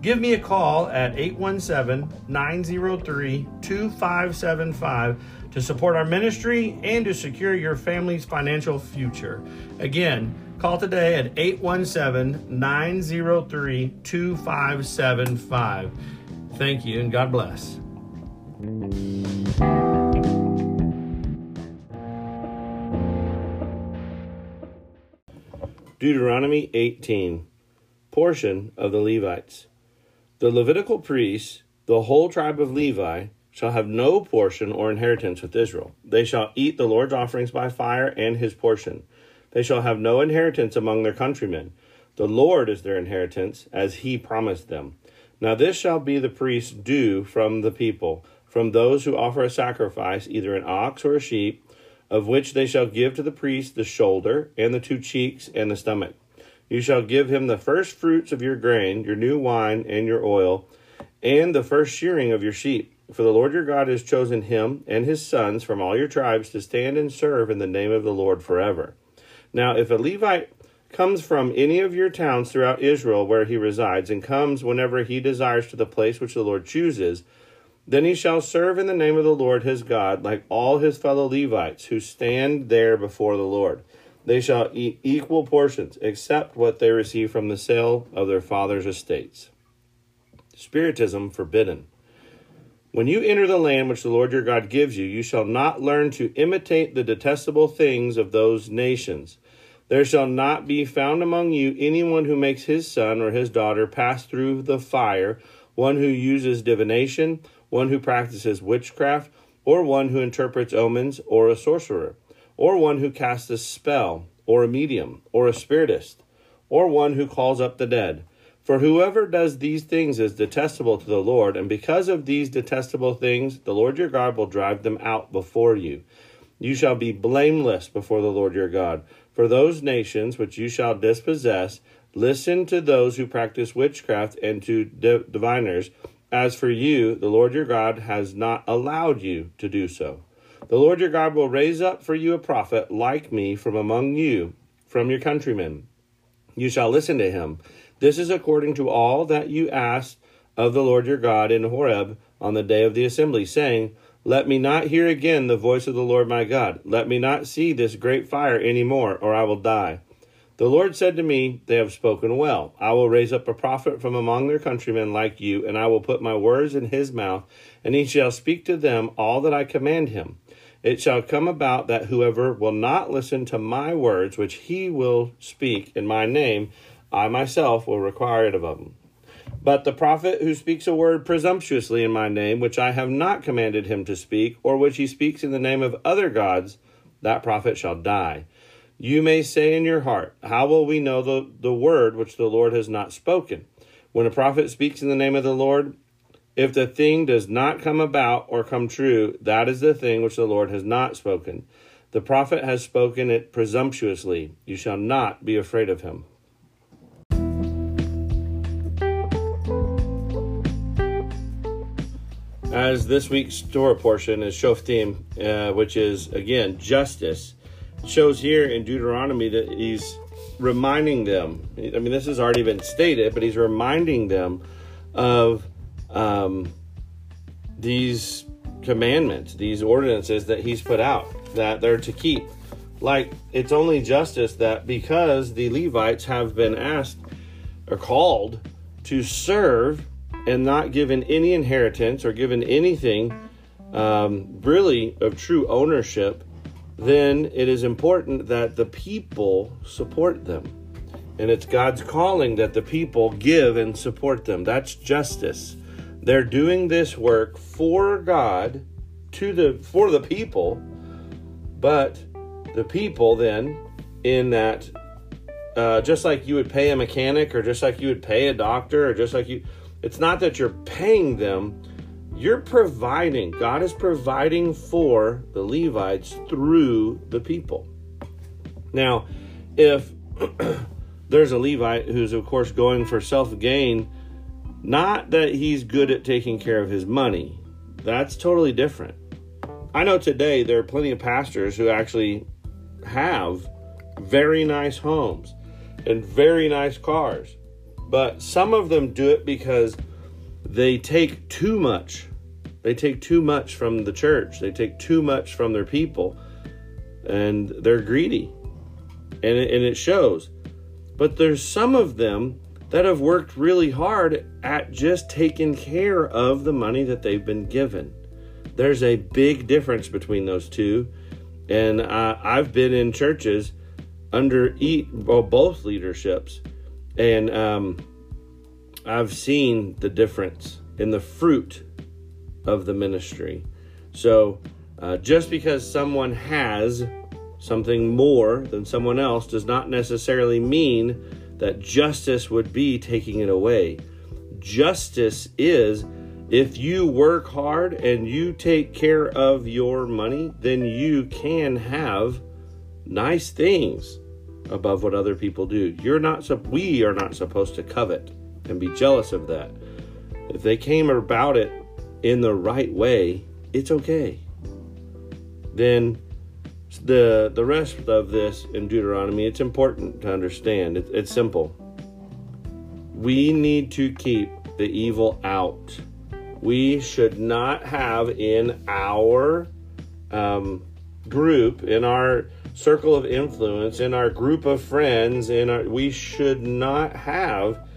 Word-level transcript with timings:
Give 0.00 0.20
me 0.20 0.34
a 0.34 0.38
call 0.38 0.86
at 0.88 1.18
817 1.18 2.08
903 2.28 3.48
2575 3.62 5.20
to 5.50 5.60
support 5.60 5.96
our 5.96 6.04
ministry 6.04 6.78
and 6.82 7.04
to 7.04 7.12
secure 7.12 7.54
your 7.54 7.74
family's 7.74 8.24
financial 8.24 8.78
future. 8.78 9.42
Again, 9.80 10.34
call 10.60 10.78
today 10.78 11.16
at 11.16 11.32
817 11.36 12.58
903 12.60 13.94
2575. 14.04 15.90
Thank 16.54 16.84
you 16.84 17.00
and 17.00 17.10
God 17.10 17.32
bless. 17.32 17.80
Deuteronomy 25.98 26.70
18 26.74 27.46
Portion 28.10 28.72
of 28.76 28.92
the 28.92 28.98
Levites. 28.98 29.67
The 30.40 30.52
Levitical 30.52 31.00
priests, 31.00 31.64
the 31.86 32.02
whole 32.02 32.28
tribe 32.28 32.60
of 32.60 32.70
Levi, 32.72 33.26
shall 33.50 33.72
have 33.72 33.88
no 33.88 34.20
portion 34.20 34.70
or 34.70 34.88
inheritance 34.88 35.42
with 35.42 35.56
Israel. 35.56 35.96
They 36.04 36.24
shall 36.24 36.52
eat 36.54 36.78
the 36.78 36.86
Lord's 36.86 37.12
offerings 37.12 37.50
by 37.50 37.70
fire 37.70 38.06
and 38.06 38.36
his 38.36 38.54
portion. 38.54 39.02
They 39.50 39.64
shall 39.64 39.82
have 39.82 39.98
no 39.98 40.20
inheritance 40.20 40.76
among 40.76 41.02
their 41.02 41.12
countrymen. 41.12 41.72
The 42.14 42.28
Lord 42.28 42.68
is 42.68 42.82
their 42.82 42.96
inheritance, 42.96 43.66
as 43.72 43.96
he 43.96 44.16
promised 44.16 44.68
them. 44.68 44.94
Now 45.40 45.56
this 45.56 45.76
shall 45.76 45.98
be 45.98 46.20
the 46.20 46.28
priest's 46.28 46.70
due 46.70 47.24
from 47.24 47.62
the 47.62 47.72
people, 47.72 48.24
from 48.46 48.70
those 48.70 49.04
who 49.04 49.16
offer 49.16 49.42
a 49.42 49.50
sacrifice, 49.50 50.28
either 50.28 50.54
an 50.54 50.62
ox 50.64 51.04
or 51.04 51.16
a 51.16 51.20
sheep, 51.20 51.68
of 52.10 52.28
which 52.28 52.54
they 52.54 52.66
shall 52.66 52.86
give 52.86 53.16
to 53.16 53.24
the 53.24 53.32
priest 53.32 53.74
the 53.74 53.82
shoulder, 53.82 54.52
and 54.56 54.72
the 54.72 54.78
two 54.78 55.00
cheeks, 55.00 55.50
and 55.52 55.68
the 55.68 55.76
stomach. 55.76 56.14
You 56.68 56.80
shall 56.80 57.02
give 57.02 57.28
him 57.28 57.46
the 57.46 57.58
first 57.58 57.96
fruits 57.96 58.32
of 58.32 58.42
your 58.42 58.56
grain, 58.56 59.04
your 59.04 59.16
new 59.16 59.38
wine, 59.38 59.84
and 59.88 60.06
your 60.06 60.24
oil, 60.24 60.68
and 61.22 61.54
the 61.54 61.64
first 61.64 61.94
shearing 61.94 62.32
of 62.32 62.42
your 62.42 62.52
sheep. 62.52 62.94
For 63.12 63.22
the 63.22 63.32
Lord 63.32 63.54
your 63.54 63.64
God 63.64 63.88
has 63.88 64.02
chosen 64.02 64.42
him 64.42 64.84
and 64.86 65.06
his 65.06 65.26
sons 65.26 65.64
from 65.64 65.80
all 65.80 65.96
your 65.96 66.08
tribes 66.08 66.50
to 66.50 66.60
stand 66.60 66.98
and 66.98 67.10
serve 67.10 67.50
in 67.50 67.58
the 67.58 67.66
name 67.66 67.90
of 67.90 68.04
the 68.04 68.12
Lord 68.12 68.42
forever. 68.42 68.94
Now, 69.52 69.76
if 69.76 69.90
a 69.90 69.94
Levite 69.94 70.52
comes 70.92 71.22
from 71.22 71.52
any 71.56 71.80
of 71.80 71.94
your 71.94 72.10
towns 72.10 72.52
throughout 72.52 72.82
Israel 72.82 73.26
where 73.26 73.46
he 73.46 73.56
resides, 73.56 74.10
and 74.10 74.22
comes 74.22 74.62
whenever 74.62 75.04
he 75.04 75.20
desires 75.20 75.68
to 75.68 75.76
the 75.76 75.86
place 75.86 76.20
which 76.20 76.34
the 76.34 76.42
Lord 76.42 76.66
chooses, 76.66 77.24
then 77.86 78.04
he 78.04 78.14
shall 78.14 78.42
serve 78.42 78.78
in 78.78 78.86
the 78.86 78.94
name 78.94 79.16
of 79.16 79.24
the 79.24 79.34
Lord 79.34 79.62
his 79.62 79.82
God, 79.82 80.22
like 80.22 80.44
all 80.50 80.78
his 80.78 80.98
fellow 80.98 81.26
Levites 81.26 81.86
who 81.86 82.00
stand 82.00 82.68
there 82.68 82.98
before 82.98 83.38
the 83.38 83.42
Lord. 83.42 83.82
They 84.28 84.42
shall 84.42 84.68
eat 84.74 85.00
equal 85.02 85.46
portions, 85.46 85.96
except 86.02 86.54
what 86.54 86.80
they 86.80 86.90
receive 86.90 87.30
from 87.30 87.48
the 87.48 87.56
sale 87.56 88.06
of 88.12 88.28
their 88.28 88.42
father's 88.42 88.84
estates. 88.84 89.48
Spiritism 90.54 91.30
forbidden. 91.30 91.86
When 92.92 93.06
you 93.06 93.22
enter 93.22 93.46
the 93.46 93.56
land 93.56 93.88
which 93.88 94.02
the 94.02 94.10
Lord 94.10 94.32
your 94.32 94.42
God 94.42 94.68
gives 94.68 94.98
you, 94.98 95.06
you 95.06 95.22
shall 95.22 95.46
not 95.46 95.80
learn 95.80 96.10
to 96.10 96.34
imitate 96.34 96.94
the 96.94 97.02
detestable 97.02 97.68
things 97.68 98.18
of 98.18 98.30
those 98.30 98.68
nations. 98.68 99.38
There 99.88 100.04
shall 100.04 100.26
not 100.26 100.66
be 100.66 100.84
found 100.84 101.22
among 101.22 101.52
you 101.52 101.74
anyone 101.78 102.26
who 102.26 102.36
makes 102.36 102.64
his 102.64 102.86
son 102.86 103.22
or 103.22 103.30
his 103.30 103.48
daughter 103.48 103.86
pass 103.86 104.26
through 104.26 104.60
the 104.60 104.78
fire, 104.78 105.38
one 105.74 105.96
who 105.96 106.06
uses 106.06 106.60
divination, 106.60 107.40
one 107.70 107.88
who 107.88 107.98
practices 107.98 108.60
witchcraft, 108.60 109.30
or 109.64 109.82
one 109.82 110.10
who 110.10 110.20
interprets 110.20 110.74
omens, 110.74 111.18
or 111.26 111.48
a 111.48 111.56
sorcerer 111.56 112.14
or 112.58 112.76
one 112.76 112.98
who 112.98 113.10
casts 113.10 113.48
a 113.48 113.56
spell, 113.56 114.26
or 114.44 114.64
a 114.64 114.68
medium, 114.68 115.22
or 115.32 115.48
a 115.48 115.54
spiritist, 115.54 116.22
or 116.68 116.88
one 116.88 117.14
who 117.14 117.26
calls 117.26 117.60
up 117.60 117.78
the 117.78 117.86
dead. 117.86 118.24
For 118.62 118.80
whoever 118.80 119.26
does 119.26 119.58
these 119.58 119.84
things 119.84 120.18
is 120.18 120.34
detestable 120.34 120.98
to 120.98 121.06
the 121.06 121.22
Lord, 121.22 121.56
and 121.56 121.68
because 121.68 122.08
of 122.08 122.26
these 122.26 122.50
detestable 122.50 123.14
things, 123.14 123.60
the 123.60 123.72
Lord 123.72 123.96
your 123.96 124.08
God 124.08 124.36
will 124.36 124.46
drive 124.46 124.82
them 124.82 124.98
out 125.00 125.32
before 125.32 125.76
you. 125.76 126.02
You 126.58 126.74
shall 126.74 126.96
be 126.96 127.12
blameless 127.12 127.88
before 127.88 128.20
the 128.20 128.32
Lord 128.32 128.54
your 128.54 128.68
God. 128.68 129.04
For 129.32 129.46
those 129.46 129.80
nations 129.80 130.36
which 130.36 130.58
you 130.58 130.68
shall 130.68 130.98
dispossess, 130.98 131.80
listen 132.14 132.66
to 132.66 132.80
those 132.80 133.16
who 133.16 133.26
practice 133.26 133.74
witchcraft 133.74 134.36
and 134.42 134.62
to 134.64 134.84
diviners. 134.84 135.90
As 136.32 136.56
for 136.56 136.68
you, 136.68 137.14
the 137.14 137.30
Lord 137.30 137.54
your 137.54 137.64
God 137.64 138.00
has 138.00 138.34
not 138.34 138.64
allowed 138.66 139.22
you 139.22 139.50
to 139.58 139.68
do 139.68 139.86
so. 139.86 140.24
The 140.68 140.76
Lord 140.76 141.00
your 141.00 141.08
God 141.08 141.34
will 141.34 141.48
raise 141.48 141.80
up 141.80 142.02
for 142.02 142.14
you 142.14 142.34
a 142.34 142.38
prophet 142.38 142.90
like 142.90 143.32
me 143.32 143.56
from 143.56 143.74
among 143.74 144.16
you, 144.16 144.52
from 144.86 145.08
your 145.08 145.18
countrymen. 145.18 145.88
You 146.54 146.68
shall 146.68 146.90
listen 146.90 147.16
to 147.18 147.30
him. 147.30 147.58
This 148.00 148.18
is 148.18 148.28
according 148.28 148.74
to 148.74 148.90
all 148.90 149.24
that 149.24 149.48
you 149.48 149.70
asked 149.70 150.18
of 150.58 150.74
the 150.74 150.82
Lord 150.82 151.06
your 151.06 151.16
God 151.16 151.50
in 151.50 151.64
Horeb 151.64 152.18
on 152.38 152.52
the 152.52 152.62
day 152.62 152.84
of 152.84 152.92
the 152.92 153.06
assembly, 153.06 153.46
saying, 153.46 153.96
Let 154.24 154.46
me 154.46 154.58
not 154.58 154.88
hear 154.88 155.06
again 155.06 155.46
the 155.46 155.56
voice 155.56 155.86
of 155.86 155.94
the 155.94 156.02
Lord 156.02 156.28
my 156.28 156.44
God. 156.44 156.80
Let 156.84 157.08
me 157.08 157.18
not 157.18 157.46
see 157.46 157.72
this 157.72 157.96
great 157.96 158.28
fire 158.28 158.58
any 158.58 158.84
more, 158.84 159.16
or 159.16 159.34
I 159.34 159.44
will 159.44 159.56
die. 159.56 160.00
The 160.58 160.68
Lord 160.68 160.96
said 160.96 161.16
to 161.16 161.22
me, 161.22 161.62
They 161.64 161.76
have 161.76 161.92
spoken 161.92 162.36
well. 162.36 162.74
I 162.78 162.92
will 162.92 163.08
raise 163.08 163.32
up 163.32 163.48
a 163.48 163.54
prophet 163.54 164.02
from 164.02 164.14
among 164.14 164.48
their 164.48 164.58
countrymen 164.58 165.14
like 165.14 165.40
you, 165.40 165.66
and 165.66 165.78
I 165.78 165.86
will 165.86 166.00
put 166.02 166.20
my 166.20 166.34
words 166.34 166.74
in 166.74 166.90
his 166.90 167.10
mouth, 167.10 167.44
and 167.82 167.94
he 167.94 168.04
shall 168.04 168.30
speak 168.30 168.66
to 168.66 168.76
them 168.76 169.12
all 169.16 169.40
that 169.40 169.54
I 169.54 169.64
command 169.64 170.10
him. 170.10 170.36
It 170.88 171.02
shall 171.02 171.20
come 171.20 171.48
about 171.48 171.86
that 171.88 172.06
whoever 172.06 172.50
will 172.50 172.72
not 172.72 173.10
listen 173.10 173.44
to 173.44 173.58
my 173.58 173.94
words, 173.94 174.38
which 174.38 174.54
he 174.54 174.88
will 174.88 175.32
speak 175.38 175.92
in 175.94 176.06
my 176.06 176.24
name, 176.24 176.70
I 177.12 177.28
myself 177.28 177.86
will 177.86 178.00
require 178.00 178.46
it 178.46 178.54
of 178.54 178.62
him. 178.62 178.94
But 179.62 179.84
the 179.84 179.92
prophet 179.92 180.40
who 180.40 180.54
speaks 180.54 180.86
a 180.86 180.94
word 180.94 181.26
presumptuously 181.26 182.04
in 182.04 182.10
my 182.10 182.30
name, 182.30 182.58
which 182.58 182.78
I 182.78 182.92
have 182.92 183.10
not 183.10 183.42
commanded 183.42 183.84
him 183.84 184.06
to 184.06 184.16
speak, 184.16 184.56
or 184.62 184.78
which 184.78 184.96
he 184.96 185.06
speaks 185.06 185.44
in 185.44 185.50
the 185.50 185.58
name 185.58 185.82
of 185.82 186.00
other 186.06 186.30
gods, 186.30 186.78
that 187.20 187.42
prophet 187.42 187.76
shall 187.76 187.96
die. 187.96 188.46
You 188.96 189.20
may 189.20 189.42
say 189.42 189.76
in 189.76 189.84
your 189.84 190.00
heart, 190.00 190.36
How 190.42 190.66
will 190.68 190.86
we 190.86 191.00
know 191.00 191.20
the, 191.20 191.50
the 191.60 191.74
word 191.74 192.16
which 192.16 192.38
the 192.38 192.48
Lord 192.48 192.72
has 192.72 192.88
not 192.88 193.12
spoken? 193.12 193.66
When 194.12 194.24
a 194.24 194.30
prophet 194.30 194.70
speaks 194.70 195.02
in 195.02 195.10
the 195.10 195.16
name 195.16 195.36
of 195.36 195.44
the 195.44 195.54
Lord, 195.54 195.98
if 196.58 196.72
the 196.72 196.88
thing 196.88 197.24
does 197.24 197.48
not 197.48 197.80
come 197.80 198.00
about 198.00 198.44
or 198.48 198.64
come 198.64 198.88
true, 198.88 199.38
that 199.40 199.68
is 199.68 199.78
the 199.78 199.94
thing 199.94 200.22
which 200.22 200.34
the 200.34 200.44
Lord 200.44 200.72
has 200.72 200.82
not 200.82 201.16
spoken. 201.16 201.64
The 202.10 202.20
prophet 202.20 202.64
has 202.64 202.82
spoken 202.82 203.30
it 203.30 203.52
presumptuously. 203.52 204.56
You 204.66 204.74
shall 204.74 204.96
not 204.96 205.44
be 205.44 205.56
afraid 205.56 205.88
of 205.88 206.00
him. 206.00 206.24
As 212.72 213.06
this 213.06 213.30
week's 213.30 213.60
Torah 213.60 213.94
portion 213.94 214.42
is 214.42 214.56
Shoftim, 214.56 215.14
uh, 215.40 215.72
which 215.72 215.96
is 215.96 216.26
again 216.32 216.76
justice, 216.76 217.54
shows 218.04 218.40
here 218.40 218.66
in 218.66 218.82
Deuteronomy 218.82 219.48
that 219.50 219.68
he's 219.70 220.18
reminding 220.58 221.22
them. 221.22 221.68
I 221.78 222.00
mean, 222.00 222.10
this 222.10 222.26
has 222.26 222.40
already 222.40 222.64
been 222.64 222.82
stated, 222.82 223.32
but 223.32 223.44
he's 223.44 223.56
reminding 223.56 224.26
them 224.26 224.62
of 225.14 225.64
um, 226.10 226.72
these 227.78 228.44
commandments, 228.82 229.54
these 229.54 229.82
ordinances 229.82 230.46
that 230.46 230.60
he's 230.60 230.82
put 230.82 231.00
out 231.00 231.26
that 231.54 231.80
they're 231.80 231.98
to 231.98 232.12
keep. 232.12 232.44
Like 233.00 233.32
it's 233.52 233.72
only 233.72 234.02
justice 234.02 234.54
that 234.56 234.86
because 234.86 235.54
the 235.54 235.70
Levites 235.70 236.24
have 236.24 236.54
been 236.54 236.76
asked 236.76 237.18
or 237.86 237.96
called 237.96 238.60
to 239.04 239.22
serve 239.22 240.06
and 240.46 240.64
not 240.64 240.92
given 240.92 241.22
any 241.24 241.54
inheritance 241.54 242.24
or 242.24 242.32
given 242.32 242.62
anything 242.62 243.32
um, 243.92 244.60
really 244.62 245.16
of 245.20 245.36
true 245.36 245.66
ownership, 245.68 246.44
then 246.98 247.46
it 247.54 247.68
is 247.68 247.84
important 247.84 248.46
that 248.48 248.76
the 248.76 248.86
people 248.86 249.72
support 249.84 250.44
them. 250.44 250.64
And 251.38 251.50
it's 251.50 251.66
God's 251.66 252.02
calling 252.02 252.56
that 252.56 252.74
the 252.74 252.82
people 252.82 253.30
give 253.30 253.76
and 253.76 253.96
support 253.96 254.44
them. 254.44 254.64
That's 254.64 254.96
justice. 254.96 255.76
They're 256.28 256.44
doing 256.44 256.88
this 256.88 257.16
work 257.16 257.56
for 257.56 258.18
God 258.18 258.84
to 259.32 259.54
the 259.54 259.78
for 259.82 260.10
the 260.10 260.20
people, 260.20 260.74
but 261.80 262.22
the 262.74 262.84
people 262.84 263.34
then 263.34 263.78
in 264.24 264.50
that 264.50 264.90
uh, 265.74 266.02
just 266.02 266.26
like 266.26 266.46
you 266.46 266.56
would 266.56 266.68
pay 266.68 266.90
a 266.90 266.96
mechanic 266.96 267.54
or 267.54 267.62
just 267.62 267.82
like 267.82 267.98
you 268.02 268.08
would 268.08 268.22
pay 268.22 268.48
a 268.48 268.52
doctor 268.52 269.08
or 269.08 269.14
just 269.14 269.32
like 269.32 269.48
you 269.48 269.64
it's 270.02 270.18
not 270.18 270.40
that 270.40 270.58
you're 270.58 270.68
paying 270.68 271.38
them. 271.38 271.82
You're 272.36 272.60
providing 272.60 273.50
god 273.52 273.82
is 273.82 273.94
providing 273.94 274.74
for 274.74 275.42
the 275.54 275.62
levites 275.62 276.36
through 276.50 277.22
the 277.30 277.40
people. 277.40 277.88
Now 278.92 279.28
if 279.78 280.12
there's 281.30 281.52
a 281.52 281.58
levite 281.58 282.04
who's 282.04 282.34
of 282.34 282.44
course 282.44 282.70
going 282.70 283.06
for 283.06 283.18
self-gain 283.18 284.10
not 284.82 285.30
that 285.30 285.54
he's 285.54 285.84
good 285.84 286.10
at 286.10 286.24
taking 286.24 286.58
care 286.58 286.80
of 286.80 286.90
his 286.90 287.06
money. 287.06 287.60
That's 288.04 288.36
totally 288.36 288.72
different. 288.72 289.14
I 289.94 290.04
know 290.04 290.18
today 290.18 290.62
there 290.62 290.78
are 290.78 290.84
plenty 290.84 291.10
of 291.10 291.18
pastors 291.18 291.76
who 291.76 291.88
actually 291.88 292.46
have 293.06 293.66
very 294.20 294.64
nice 294.64 294.98
homes 294.98 295.54
and 296.06 296.24
very 296.24 296.68
nice 296.68 296.98
cars. 296.98 297.56
But 298.08 298.40
some 298.40 298.72
of 298.72 298.88
them 298.88 299.12
do 299.12 299.28
it 299.30 299.44
because 299.44 299.96
they 300.64 300.98
take 300.98 301.48
too 301.48 301.78
much. 301.78 302.26
They 302.82 302.94
take 302.94 303.20
too 303.20 303.42
much 303.42 303.74
from 303.74 304.04
the 304.04 304.12
church. 304.12 304.60
They 304.60 304.70
take 304.70 304.98
too 304.98 305.22
much 305.22 305.54
from 305.54 305.72
their 305.72 305.84
people. 305.84 306.36
And 307.28 307.68
they're 307.68 308.00
greedy. 308.00 308.52
And 309.42 309.56
it, 309.58 309.72
and 309.72 309.84
it 309.84 309.96
shows. 309.96 310.50
But 311.16 311.36
there's 311.36 311.66
some 311.66 311.94
of 311.94 312.16
them 312.16 312.60
that 312.90 313.04
have 313.04 313.20
worked 313.20 313.56
really 313.56 313.90
hard 313.90 314.46
at 314.62 314.90
just 314.90 315.30
taking 315.30 315.74
care 315.74 316.26
of 316.26 316.64
the 316.64 316.72
money 316.72 317.04
that 317.04 317.22
they've 317.22 317.44
been 317.44 317.66
given. 317.66 318.12
There's 318.76 319.02
a 319.02 319.16
big 319.16 319.66
difference 319.66 320.08
between 320.08 320.46
those 320.46 320.68
two. 320.68 321.08
And 321.68 322.00
uh, 322.00 322.38
I've 322.42 322.72
been 322.72 322.94
in 322.94 323.12
churches 323.12 323.72
under 324.32 324.74
eat, 324.78 325.08
well, 325.12 325.42
both 325.42 325.84
leaderships, 325.84 326.60
and 327.16 327.50
um, 327.50 327.96
I've 329.04 329.32
seen 329.32 329.96
the 329.98 330.08
difference 330.08 330.80
in 330.98 331.10
the 331.10 331.20
fruit 331.20 331.82
of 332.66 332.86
the 332.86 332.94
ministry. 332.94 333.64
So 334.12 334.60
uh, 334.98 335.16
just 335.18 335.50
because 335.50 335.90
someone 335.90 336.32
has 336.32 337.06
something 337.58 338.14
more 338.14 338.60
than 338.60 338.84
someone 338.84 339.18
else 339.18 339.46
does 339.46 339.64
not 339.64 339.90
necessarily 339.90 340.60
mean 340.60 341.37
that 341.58 341.80
justice 341.80 342.50
would 342.50 342.72
be 342.72 342.98
taking 342.98 343.40
it 343.40 343.48
away. 343.48 343.98
Justice 344.58 345.48
is 345.58 346.04
if 346.50 346.78
you 346.78 347.06
work 347.06 347.48
hard 347.48 347.94
and 347.94 348.26
you 348.26 348.52
take 348.52 348.94
care 348.94 349.28
of 349.28 349.68
your 349.68 350.06
money, 350.06 350.52
then 350.60 350.84
you 350.84 351.24
can 351.26 351.76
have 351.76 352.40
nice 353.04 353.50
things 353.50 354.18
above 354.70 355.02
what 355.02 355.14
other 355.14 355.34
people 355.34 355.66
do. 355.66 355.96
You're 356.02 356.20
not 356.20 356.48
we 356.68 357.02
are 357.04 357.12
not 357.12 357.34
supposed 357.34 357.74
to 357.76 357.82
covet 357.82 358.30
and 358.68 358.80
be 358.80 358.88
jealous 358.94 359.32
of 359.32 359.46
that. 359.48 359.70
If 360.50 360.62
they 360.62 360.76
came 360.76 361.10
about 361.10 361.56
it 361.56 361.72
in 362.22 362.40
the 362.40 362.54
right 362.54 362.92
way, 362.92 363.44
it's 363.72 363.90
okay. 363.90 364.38
Then 365.74 366.18
the 367.04 367.50
the 367.54 367.64
rest 367.64 368.08
of 368.08 368.30
this 368.30 368.66
in 368.74 368.88
Deuteronomy, 368.88 369.46
it's 369.46 369.60
important 369.60 370.22
to 370.22 370.32
understand. 370.32 370.96
It, 370.96 371.08
it's 371.12 371.32
simple. 371.32 371.74
We 373.14 373.52
need 373.52 373.90
to 373.92 374.12
keep 374.14 374.50
the 374.76 374.84
evil 374.84 375.40
out. 375.44 375.98
We 376.60 377.00
should 377.00 377.38
not 377.38 377.84
have 377.84 378.30
in 378.30 378.82
our 378.88 379.66
um, 380.30 380.84
group, 381.28 381.82
in 381.82 382.04
our 382.04 382.50
circle 382.74 383.14
of 383.14 383.26
influence, 383.26 384.00
in 384.00 384.14
our 384.14 384.30
group 384.30 384.64
of 384.64 384.80
friends, 384.80 385.50
in 385.50 385.68
our 385.68 385.82
we 385.82 386.10
should 386.10 386.62
not 386.62 387.14
have 387.14 387.88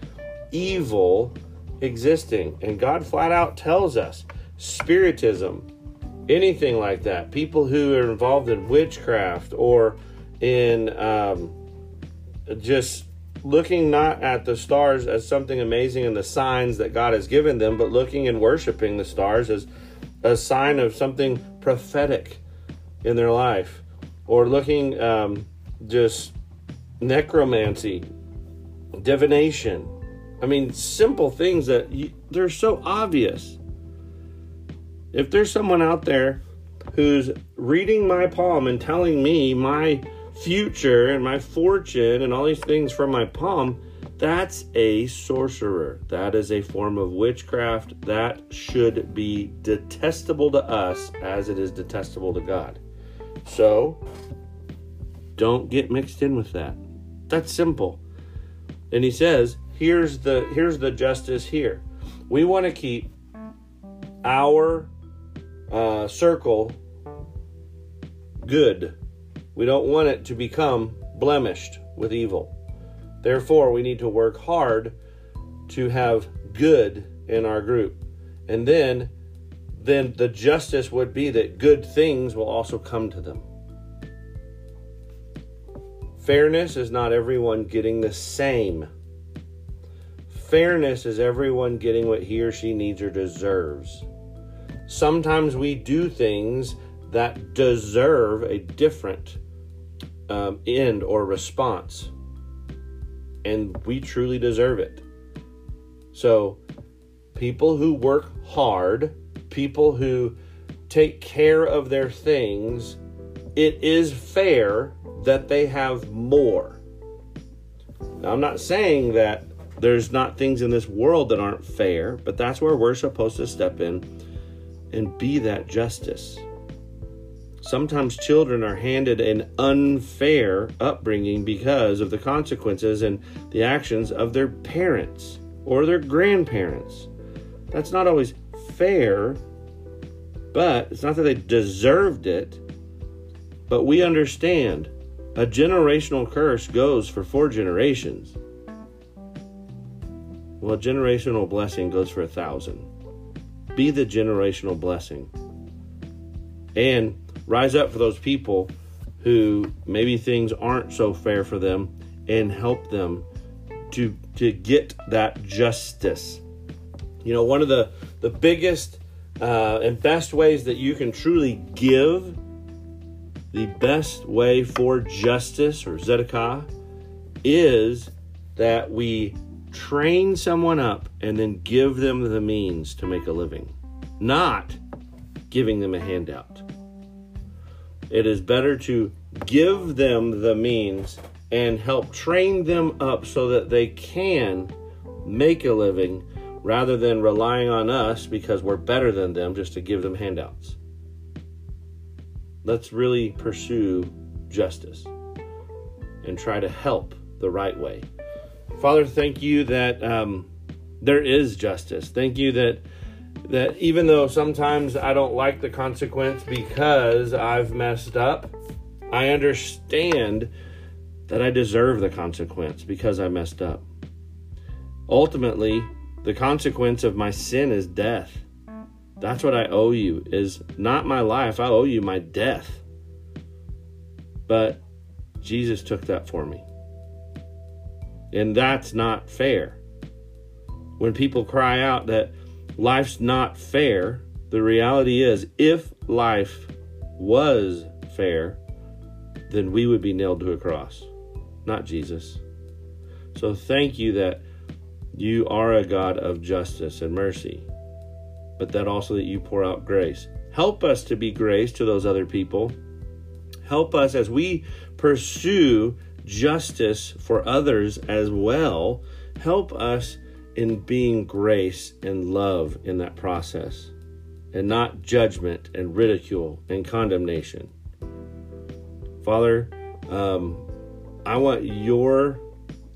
evil 0.50 1.32
existing. 1.80 2.58
And 2.62 2.78
God 2.78 3.06
flat 3.06 3.32
out 3.32 3.56
tells 3.56 3.96
us 3.96 4.24
spiritism, 4.56 5.66
anything 6.28 6.78
like 6.78 7.02
that. 7.02 7.30
People 7.30 7.66
who 7.66 7.94
are 7.94 8.10
involved 8.10 8.48
in 8.48 8.68
witchcraft 8.68 9.52
or 9.56 9.96
in 10.40 10.96
um, 10.98 11.52
just 12.60 13.04
looking 13.44 13.90
not 13.90 14.22
at 14.22 14.44
the 14.44 14.56
stars 14.56 15.06
as 15.06 15.26
something 15.26 15.60
amazing 15.60 16.04
and 16.04 16.16
the 16.16 16.22
signs 16.22 16.78
that 16.78 16.92
God 16.92 17.12
has 17.12 17.26
given 17.26 17.58
them, 17.58 17.76
but 17.76 17.90
looking 17.90 18.28
and 18.28 18.40
worshiping 18.40 18.96
the 18.96 19.04
stars 19.04 19.50
as 19.50 19.66
a 20.22 20.36
sign 20.36 20.78
of 20.78 20.94
something 20.94 21.44
prophetic 21.60 22.38
in 23.04 23.16
their 23.16 23.30
life, 23.30 23.82
or 24.26 24.48
looking 24.48 25.00
um, 25.00 25.44
just 25.88 26.32
necromancy, 27.00 28.04
divination. 29.02 29.88
I 30.40 30.46
mean, 30.46 30.72
simple 30.72 31.30
things 31.30 31.66
that 31.66 31.90
you, 31.92 32.12
they're 32.30 32.48
so 32.48 32.80
obvious 32.84 33.58
if 35.12 35.30
there's 35.30 35.50
someone 35.50 35.82
out 35.82 36.04
there 36.04 36.42
who's 36.94 37.30
reading 37.56 38.06
my 38.06 38.26
palm 38.26 38.66
and 38.66 38.80
telling 38.80 39.22
me 39.22 39.54
my 39.54 40.02
future 40.42 41.10
and 41.10 41.22
my 41.22 41.38
fortune 41.38 42.22
and 42.22 42.32
all 42.32 42.44
these 42.44 42.60
things 42.60 42.92
from 42.92 43.10
my 43.10 43.24
palm, 43.24 43.80
that's 44.18 44.66
a 44.74 45.06
sorcerer. 45.08 46.00
That 46.08 46.34
is 46.34 46.52
a 46.52 46.62
form 46.62 46.98
of 46.98 47.10
witchcraft. 47.10 48.00
That 48.02 48.40
should 48.50 49.14
be 49.14 49.52
detestable 49.62 50.50
to 50.52 50.64
us 50.64 51.10
as 51.22 51.48
it 51.48 51.58
is 51.58 51.70
detestable 51.70 52.32
to 52.34 52.40
God. 52.40 52.78
So, 53.46 53.98
don't 55.36 55.68
get 55.68 55.90
mixed 55.90 56.22
in 56.22 56.36
with 56.36 56.52
that. 56.52 56.76
That's 57.28 57.52
simple. 57.52 57.98
And 58.92 59.02
he 59.02 59.10
says, 59.10 59.56
here's 59.74 60.18
the 60.18 60.46
here's 60.54 60.78
the 60.78 60.90
justice 60.90 61.44
here. 61.44 61.82
We 62.28 62.44
want 62.44 62.66
to 62.66 62.72
keep 62.72 63.12
our 64.24 64.86
uh, 65.72 66.06
circle 66.06 66.70
good. 68.46 68.98
We 69.54 69.66
don't 69.66 69.86
want 69.86 70.08
it 70.08 70.24
to 70.26 70.34
become 70.34 70.96
blemished 71.16 71.78
with 71.96 72.12
evil. 72.12 72.54
Therefore, 73.22 73.72
we 73.72 73.82
need 73.82 73.98
to 74.00 74.08
work 74.08 74.38
hard 74.38 74.94
to 75.68 75.88
have 75.88 76.28
good 76.52 77.06
in 77.28 77.46
our 77.46 77.60
group. 77.60 78.04
And 78.48 78.66
then 78.66 79.10
then 79.78 80.12
the 80.16 80.28
justice 80.28 80.92
would 80.92 81.12
be 81.12 81.30
that 81.30 81.58
good 81.58 81.84
things 81.84 82.36
will 82.36 82.48
also 82.48 82.78
come 82.78 83.10
to 83.10 83.20
them. 83.20 83.42
Fairness 86.20 86.76
is 86.76 86.92
not 86.92 87.12
everyone 87.12 87.64
getting 87.64 88.00
the 88.00 88.12
same. 88.12 88.86
Fairness 90.28 91.04
is 91.04 91.18
everyone 91.18 91.78
getting 91.78 92.06
what 92.06 92.22
he 92.22 92.40
or 92.42 92.52
she 92.52 92.74
needs 92.74 93.02
or 93.02 93.10
deserves. 93.10 94.04
Sometimes 94.92 95.56
we 95.56 95.74
do 95.74 96.10
things 96.10 96.76
that 97.12 97.54
deserve 97.54 98.42
a 98.42 98.58
different 98.58 99.38
um, 100.28 100.60
end 100.66 101.02
or 101.02 101.24
response, 101.24 102.10
and 103.46 103.74
we 103.86 104.00
truly 104.00 104.38
deserve 104.38 104.78
it. 104.78 105.02
So, 106.12 106.58
people 107.34 107.78
who 107.78 107.94
work 107.94 108.32
hard, 108.44 109.16
people 109.48 109.96
who 109.96 110.36
take 110.90 111.22
care 111.22 111.64
of 111.64 111.88
their 111.88 112.10
things, 112.10 112.98
it 113.56 113.82
is 113.82 114.12
fair 114.12 114.92
that 115.24 115.48
they 115.48 115.64
have 115.68 116.10
more. 116.10 116.80
Now, 118.18 118.34
I'm 118.34 118.40
not 118.40 118.60
saying 118.60 119.14
that 119.14 119.46
there's 119.80 120.12
not 120.12 120.36
things 120.36 120.60
in 120.60 120.68
this 120.68 120.86
world 120.86 121.30
that 121.30 121.40
aren't 121.40 121.64
fair, 121.64 122.18
but 122.18 122.36
that's 122.36 122.60
where 122.60 122.76
we're 122.76 122.94
supposed 122.94 123.38
to 123.38 123.46
step 123.46 123.80
in 123.80 124.31
and 124.92 125.16
be 125.18 125.38
that 125.38 125.66
justice. 125.66 126.38
Sometimes 127.62 128.16
children 128.16 128.64
are 128.64 128.74
handed 128.74 129.20
an 129.20 129.48
unfair 129.58 130.68
upbringing 130.80 131.44
because 131.44 132.00
of 132.00 132.10
the 132.10 132.18
consequences 132.18 133.02
and 133.02 133.22
the 133.50 133.62
actions 133.62 134.10
of 134.10 134.32
their 134.32 134.48
parents 134.48 135.38
or 135.64 135.86
their 135.86 136.00
grandparents. 136.00 137.08
That's 137.68 137.92
not 137.92 138.08
always 138.08 138.34
fair, 138.72 139.36
but 140.52 140.88
it's 140.90 141.02
not 141.02 141.16
that 141.16 141.22
they 141.22 141.34
deserved 141.34 142.26
it, 142.26 142.58
but 143.68 143.84
we 143.84 144.02
understand 144.02 144.90
a 145.36 145.46
generational 145.46 146.30
curse 146.30 146.66
goes 146.66 147.08
for 147.08 147.22
four 147.22 147.48
generations. 147.48 148.36
Well, 150.60 150.74
a 150.74 150.78
generational 150.78 151.48
blessing 151.48 151.90
goes 151.90 152.10
for 152.10 152.22
a 152.22 152.28
thousand. 152.28 152.91
Be 153.76 153.90
the 153.90 154.04
generational 154.04 154.78
blessing. 154.78 155.30
And 156.76 157.18
rise 157.46 157.74
up 157.74 157.92
for 157.92 157.98
those 157.98 158.18
people 158.18 158.70
who 159.20 159.72
maybe 159.86 160.16
things 160.16 160.52
aren't 160.52 160.92
so 160.92 161.14
fair 161.14 161.44
for 161.44 161.58
them 161.58 161.98
and 162.28 162.50
help 162.50 162.90
them 162.90 163.24
to 163.92 164.16
to 164.36 164.52
get 164.52 164.94
that 165.08 165.42
justice. 165.44 166.40
You 167.24 167.32
know, 167.32 167.44
one 167.44 167.62
of 167.62 167.68
the 167.68 167.90
the 168.20 168.30
biggest 168.30 168.98
uh, 169.40 169.80
and 169.82 170.00
best 170.00 170.32
ways 170.32 170.64
that 170.64 170.76
you 170.76 170.94
can 170.94 171.12
truly 171.12 171.56
give 171.74 172.36
the 173.52 173.66
best 173.66 174.26
way 174.26 174.64
for 174.64 175.00
justice 175.00 175.86
or 175.86 175.96
tzedakah 175.96 176.64
is 177.44 178.10
that 178.56 178.90
we 178.90 179.34
train 179.72 180.36
someone 180.36 180.78
up 180.78 181.08
and 181.20 181.38
then 181.38 181.60
give 181.62 181.96
them 181.96 182.22
the 182.22 182.40
means 182.40 182.94
to 182.96 183.06
make 183.06 183.26
a 183.26 183.32
living, 183.32 183.74
not 184.20 184.76
giving 185.50 185.80
them 185.80 185.94
a 185.94 186.00
handout. 186.00 186.60
It 188.10 188.26
is 188.26 188.40
better 188.40 188.76
to 188.78 189.10
give 189.46 189.96
them 189.96 190.42
the 190.42 190.54
means 190.54 191.18
and 191.50 191.78
help 191.78 192.12
train 192.12 192.64
them 192.64 192.96
up 193.00 193.26
so 193.26 193.48
that 193.48 193.70
they 193.70 193.88
can 193.88 194.70
make 195.26 195.64
a 195.64 195.72
living 195.72 196.26
rather 196.62 196.96
than 196.96 197.20
relying 197.20 197.68
on 197.68 197.90
us 197.90 198.26
because 198.26 198.62
we're 198.62 198.76
better 198.76 199.12
than 199.12 199.32
them 199.32 199.54
just 199.54 199.72
to 199.74 199.80
give 199.80 200.02
them 200.02 200.14
handouts. 200.14 200.76
Let's 202.64 202.92
really 202.92 203.30
pursue 203.30 204.04
justice 204.48 205.04
and 206.24 206.38
try 206.38 206.60
to 206.60 206.68
help 206.68 207.14
the 207.40 207.50
right 207.50 207.76
way. 207.76 208.02
Father, 208.80 209.06
thank 209.06 209.42
you 209.42 209.64
that 209.64 210.02
um, 210.02 210.50
there 211.00 211.22
is 211.22 211.56
justice. 211.56 212.08
Thank 212.08 212.38
you 212.38 212.52
that 212.52 212.80
that 213.48 213.76
even 213.78 214.06
though 214.06 214.26
sometimes 214.28 214.96
I 214.96 215.12
don't 215.14 215.34
like 215.34 215.60
the 215.60 215.70
consequence 215.70 216.42
because 216.42 217.34
I've 217.34 217.72
messed 217.72 218.16
up, 218.16 218.48
I 219.12 219.28
understand 219.30 220.48
that 221.26 221.42
I 221.42 221.50
deserve 221.50 222.00
the 222.00 222.08
consequence 222.08 222.84
because 222.84 223.18
I 223.18 223.28
messed 223.28 223.60
up. 223.60 223.82
Ultimately, 225.08 225.82
the 226.24 226.34
consequence 226.34 227.04
of 227.04 227.16
my 227.16 227.30
sin 227.30 227.72
is 227.72 227.86
death. 227.86 228.30
That's 229.18 229.44
what 229.44 229.54
I 229.54 229.66
owe 229.66 229.90
you 229.92 230.24
is 230.26 230.62
not 230.78 231.06
my 231.06 231.20
life. 231.20 231.60
I 231.60 231.66
owe 231.66 231.84
you 231.84 232.00
my 232.00 232.18
death. 232.18 232.70
But 234.46 234.82
Jesus 235.40 235.82
took 235.82 236.02
that 236.06 236.28
for 236.28 236.44
me. 236.44 236.62
And 238.32 238.56
that's 238.56 238.94
not 238.94 239.28
fair. 239.28 239.78
When 240.98 241.12
people 241.12 241.44
cry 241.44 241.80
out 241.80 242.06
that 242.06 242.32
life's 242.76 243.20
not 243.20 243.58
fair, 243.58 244.22
the 244.50 244.62
reality 244.62 245.22
is 245.22 245.46
if 245.58 245.92
life 246.06 246.66
was 247.18 247.84
fair, 248.16 248.58
then 249.50 249.72
we 249.72 249.86
would 249.86 250.00
be 250.00 250.12
nailed 250.12 250.40
to 250.40 250.52
a 250.52 250.56
cross, 250.56 251.02
not 251.66 251.84
Jesus. 251.84 252.38
So 253.36 253.54
thank 253.54 253.98
you 253.98 254.12
that 254.12 254.42
you 255.16 255.46
are 255.48 255.74
a 255.74 255.84
God 255.84 256.18
of 256.18 256.40
justice 256.40 257.02
and 257.02 257.14
mercy 257.14 257.66
but 258.62 258.70
that 258.70 258.86
also 258.86 259.14
that 259.14 259.24
you 259.24 259.40
pour 259.40 259.64
out 259.64 259.84
grace. 259.84 260.28
Help 260.52 260.84
us 260.84 261.02
to 261.02 261.16
be 261.16 261.32
grace 261.32 261.72
to 261.72 261.84
those 261.84 262.06
other 262.06 262.24
people. 262.24 262.70
Help 263.66 263.92
us 263.92 264.14
as 264.14 264.30
we 264.30 264.64
pursue 264.96 265.96
justice 266.24 267.14
for 267.18 267.46
others 267.46 267.98
as 267.98 268.30
well. 268.30 269.02
Help 269.40 269.72
us 269.72 270.18
in 270.56 270.80
being 270.80 271.24
grace 271.24 271.94
and 272.02 272.32
love 272.32 272.78
in 272.84 272.98
that 272.98 273.16
process 273.16 273.90
and 274.54 274.68
not 274.68 275.00
judgment 275.02 275.70
and 275.74 275.96
ridicule 275.96 276.62
and 276.68 276.86
condemnation. 276.86 277.68
Father, 279.24 279.70
um, 280.10 280.68
I 281.24 281.36
want 281.36 281.64
your 281.64 282.40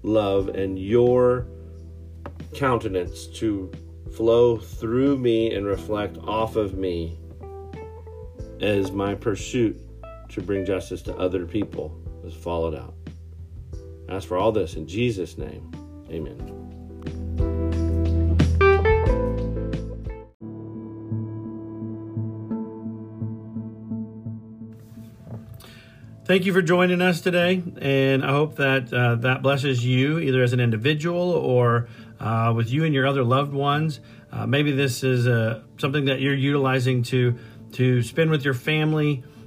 love 0.02 0.48
and 0.48 0.78
your 0.78 1.46
countenance 2.54 3.26
to 3.26 3.70
flow 4.14 4.56
through 4.56 5.18
me 5.18 5.54
and 5.54 5.66
reflect 5.66 6.18
off 6.18 6.56
of 6.56 6.74
me 6.74 7.18
as 8.60 8.90
my 8.90 9.14
pursuit 9.14 9.78
to 10.30 10.40
bring 10.40 10.64
justice 10.64 11.02
to 11.02 11.16
other 11.16 11.46
people 11.46 11.96
is 12.24 12.34
followed 12.34 12.74
out. 12.74 12.95
As 14.08 14.24
for 14.24 14.36
all 14.36 14.52
this 14.52 14.74
in 14.74 14.86
Jesus' 14.86 15.36
name, 15.36 15.70
amen. 16.10 16.56
Thank 26.26 26.44
you 26.44 26.52
for 26.52 26.60
joining 26.60 27.00
us 27.02 27.20
today, 27.20 27.62
and 27.80 28.24
I 28.24 28.32
hope 28.32 28.56
that 28.56 28.92
uh, 28.92 29.14
that 29.14 29.42
blesses 29.42 29.84
you 29.84 30.18
either 30.18 30.42
as 30.42 30.52
an 30.52 30.58
individual 30.58 31.30
or 31.30 31.88
uh, 32.18 32.52
with 32.54 32.68
you 32.68 32.82
and 32.84 32.92
your 32.92 33.06
other 33.06 33.22
loved 33.22 33.52
ones. 33.52 34.00
Uh, 34.32 34.44
maybe 34.44 34.72
this 34.72 35.04
is 35.04 35.28
uh, 35.28 35.62
something 35.78 36.06
that 36.06 36.20
you're 36.20 36.34
utilizing 36.34 37.04
to 37.04 37.38
to 37.74 38.02
spend 38.02 38.30
with 38.30 38.44
your 38.44 38.54
family. 38.54 39.22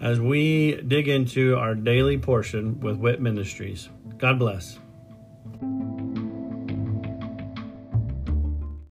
as 0.00 0.20
we 0.20 0.80
dig 0.82 1.08
into 1.08 1.56
our 1.56 1.74
daily 1.74 2.18
portion 2.18 2.80
with 2.80 2.96
WIT 2.96 3.20
Ministries. 3.20 3.88
God 4.18 4.38
bless. 4.38 4.78